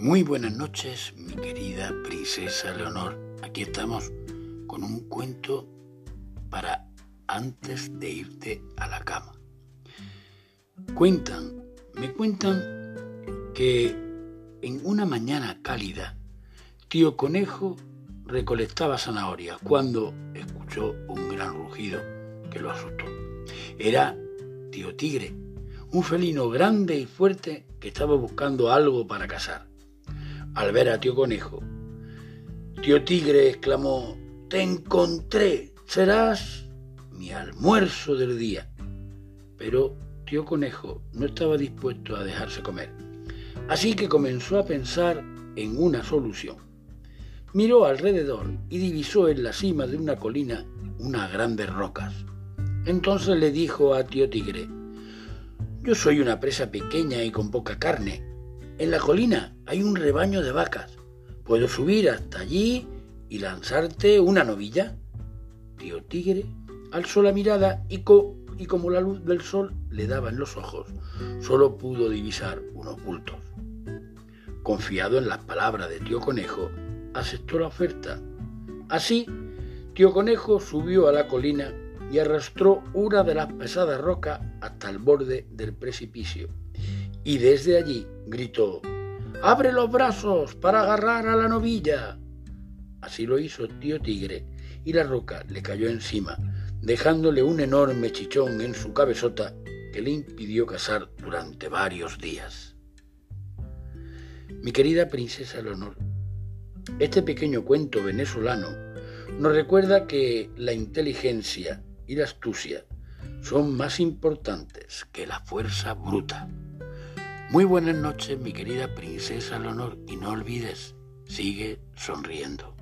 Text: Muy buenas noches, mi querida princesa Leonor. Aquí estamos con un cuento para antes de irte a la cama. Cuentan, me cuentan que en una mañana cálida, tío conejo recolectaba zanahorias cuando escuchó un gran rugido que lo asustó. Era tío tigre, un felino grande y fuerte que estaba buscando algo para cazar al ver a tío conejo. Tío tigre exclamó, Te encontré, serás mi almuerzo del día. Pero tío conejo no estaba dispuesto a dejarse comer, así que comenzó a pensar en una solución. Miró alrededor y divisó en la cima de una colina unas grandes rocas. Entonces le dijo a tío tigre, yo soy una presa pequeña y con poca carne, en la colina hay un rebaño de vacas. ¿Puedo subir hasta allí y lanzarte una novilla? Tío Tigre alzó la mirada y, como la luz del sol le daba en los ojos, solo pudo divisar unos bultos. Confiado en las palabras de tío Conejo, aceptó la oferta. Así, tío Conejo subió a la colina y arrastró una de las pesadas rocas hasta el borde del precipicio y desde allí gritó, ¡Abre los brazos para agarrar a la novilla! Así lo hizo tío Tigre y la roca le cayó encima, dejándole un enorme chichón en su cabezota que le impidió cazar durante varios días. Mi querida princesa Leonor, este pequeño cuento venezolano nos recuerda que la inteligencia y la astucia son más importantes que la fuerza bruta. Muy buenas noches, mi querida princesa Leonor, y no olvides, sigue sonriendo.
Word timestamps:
Muy 0.00 0.22
buenas 0.22 0.56
noches, 0.56 1.12
mi 1.16 1.34
querida 1.34 1.92
princesa 2.04 2.72
Leonor. 2.72 3.18
Aquí 3.42 3.62
estamos 3.62 4.12
con 4.68 4.84
un 4.84 5.08
cuento 5.08 5.68
para 6.50 6.88
antes 7.26 7.98
de 7.98 8.08
irte 8.08 8.62
a 8.76 8.86
la 8.86 9.00
cama. 9.00 9.32
Cuentan, 10.94 11.64
me 11.94 12.12
cuentan 12.12 12.62
que 13.56 13.88
en 14.62 14.80
una 14.84 15.04
mañana 15.04 15.58
cálida, 15.62 16.16
tío 16.86 17.16
conejo 17.16 17.74
recolectaba 18.24 18.98
zanahorias 18.98 19.58
cuando 19.64 20.14
escuchó 20.32 20.94
un 21.08 21.28
gran 21.28 21.56
rugido 21.56 22.00
que 22.52 22.60
lo 22.60 22.70
asustó. 22.70 23.04
Era 23.80 24.16
tío 24.70 24.94
tigre, 24.94 25.34
un 25.90 26.04
felino 26.04 26.48
grande 26.50 27.00
y 27.00 27.06
fuerte 27.06 27.66
que 27.80 27.88
estaba 27.88 28.14
buscando 28.14 28.70
algo 28.70 29.04
para 29.04 29.26
cazar 29.26 29.66
al 30.54 30.72
ver 30.72 30.88
a 30.90 31.00
tío 31.00 31.14
conejo. 31.14 31.60
Tío 32.82 33.02
tigre 33.04 33.48
exclamó, 33.48 34.16
Te 34.48 34.62
encontré, 34.62 35.74
serás 35.86 36.68
mi 37.12 37.30
almuerzo 37.32 38.14
del 38.14 38.38
día. 38.38 38.70
Pero 39.56 39.96
tío 40.24 40.44
conejo 40.44 41.02
no 41.12 41.26
estaba 41.26 41.56
dispuesto 41.56 42.14
a 42.16 42.22
dejarse 42.22 42.62
comer, 42.62 42.92
así 43.68 43.94
que 43.94 44.08
comenzó 44.08 44.58
a 44.58 44.64
pensar 44.64 45.24
en 45.56 45.76
una 45.76 46.04
solución. 46.04 46.56
Miró 47.54 47.86
alrededor 47.86 48.46
y 48.68 48.78
divisó 48.78 49.28
en 49.28 49.42
la 49.42 49.52
cima 49.52 49.86
de 49.86 49.96
una 49.96 50.16
colina 50.16 50.66
unas 50.98 51.32
grandes 51.32 51.72
rocas. 51.72 52.14
Entonces 52.84 53.38
le 53.38 53.50
dijo 53.50 53.94
a 53.94 54.04
tío 54.04 54.28
tigre, 54.28 54.68
yo 55.82 55.94
soy 55.94 56.20
una 56.20 56.38
presa 56.38 56.70
pequeña 56.70 57.22
y 57.22 57.30
con 57.30 57.50
poca 57.50 57.78
carne, 57.78 58.22
en 58.78 58.92
la 58.92 59.00
colina 59.00 59.56
hay 59.66 59.82
un 59.82 59.96
rebaño 59.96 60.40
de 60.40 60.52
vacas. 60.52 60.92
¿Puedo 61.44 61.66
subir 61.66 62.08
hasta 62.10 62.40
allí 62.40 62.86
y 63.28 63.38
lanzarte 63.38 64.20
una 64.20 64.44
novilla? 64.44 64.96
Tío 65.76 66.02
Tigre 66.04 66.46
alzó 66.92 67.22
la 67.22 67.32
mirada 67.32 67.84
y, 67.88 67.98
como 68.04 68.90
la 68.90 69.00
luz 69.00 69.24
del 69.24 69.40
sol 69.40 69.74
le 69.90 70.06
daba 70.06 70.30
en 70.30 70.38
los 70.38 70.56
ojos, 70.56 70.88
solo 71.40 71.76
pudo 71.76 72.08
divisar 72.08 72.62
unos 72.74 73.02
bultos. 73.02 73.36
Confiado 74.62 75.18
en 75.18 75.28
las 75.28 75.38
palabras 75.38 75.88
de 75.88 75.98
tío 75.98 76.20
Conejo, 76.20 76.70
aceptó 77.14 77.58
la 77.58 77.66
oferta. 77.66 78.20
Así, 78.88 79.26
tío 79.94 80.12
Conejo 80.12 80.60
subió 80.60 81.08
a 81.08 81.12
la 81.12 81.26
colina 81.26 81.74
y 82.12 82.20
arrastró 82.20 82.84
una 82.94 83.24
de 83.24 83.34
las 83.34 83.52
pesadas 83.54 84.00
rocas 84.00 84.40
hasta 84.60 84.88
el 84.88 84.98
borde 84.98 85.46
del 85.50 85.74
precipicio 85.74 86.48
y 87.28 87.36
desde 87.36 87.76
allí 87.76 88.06
gritó, 88.26 88.80
¡Abre 89.42 89.70
los 89.70 89.92
brazos 89.92 90.54
para 90.54 90.80
agarrar 90.80 91.28
a 91.28 91.36
la 91.36 91.46
novilla! 91.46 92.18
Así 93.02 93.26
lo 93.26 93.38
hizo 93.38 93.68
tío 93.68 94.00
Tigre 94.00 94.46
y 94.82 94.94
la 94.94 95.02
roca 95.02 95.44
le 95.46 95.60
cayó 95.60 95.90
encima, 95.90 96.38
dejándole 96.80 97.42
un 97.42 97.60
enorme 97.60 98.10
chichón 98.12 98.62
en 98.62 98.72
su 98.74 98.94
cabezota 98.94 99.54
que 99.92 100.00
le 100.00 100.08
impidió 100.08 100.64
cazar 100.64 101.10
durante 101.18 101.68
varios 101.68 102.16
días. 102.16 102.76
Mi 104.62 104.72
querida 104.72 105.08
princesa 105.08 105.60
Leonor, 105.60 105.98
este 106.98 107.20
pequeño 107.20 107.62
cuento 107.62 108.02
venezolano 108.02 108.68
nos 109.38 109.52
recuerda 109.52 110.06
que 110.06 110.50
la 110.56 110.72
inteligencia 110.72 111.84
y 112.06 112.16
la 112.16 112.24
astucia 112.24 112.86
son 113.42 113.76
más 113.76 114.00
importantes 114.00 115.06
que 115.12 115.26
la 115.26 115.40
fuerza 115.40 115.92
bruta. 115.92 116.48
Muy 117.50 117.64
buenas 117.64 117.94
noches, 117.94 118.38
mi 118.38 118.52
querida 118.52 118.94
princesa 118.94 119.58
Leonor, 119.58 119.96
y 120.06 120.16
no 120.16 120.32
olvides, 120.32 120.94
sigue 121.24 121.80
sonriendo. 121.96 122.77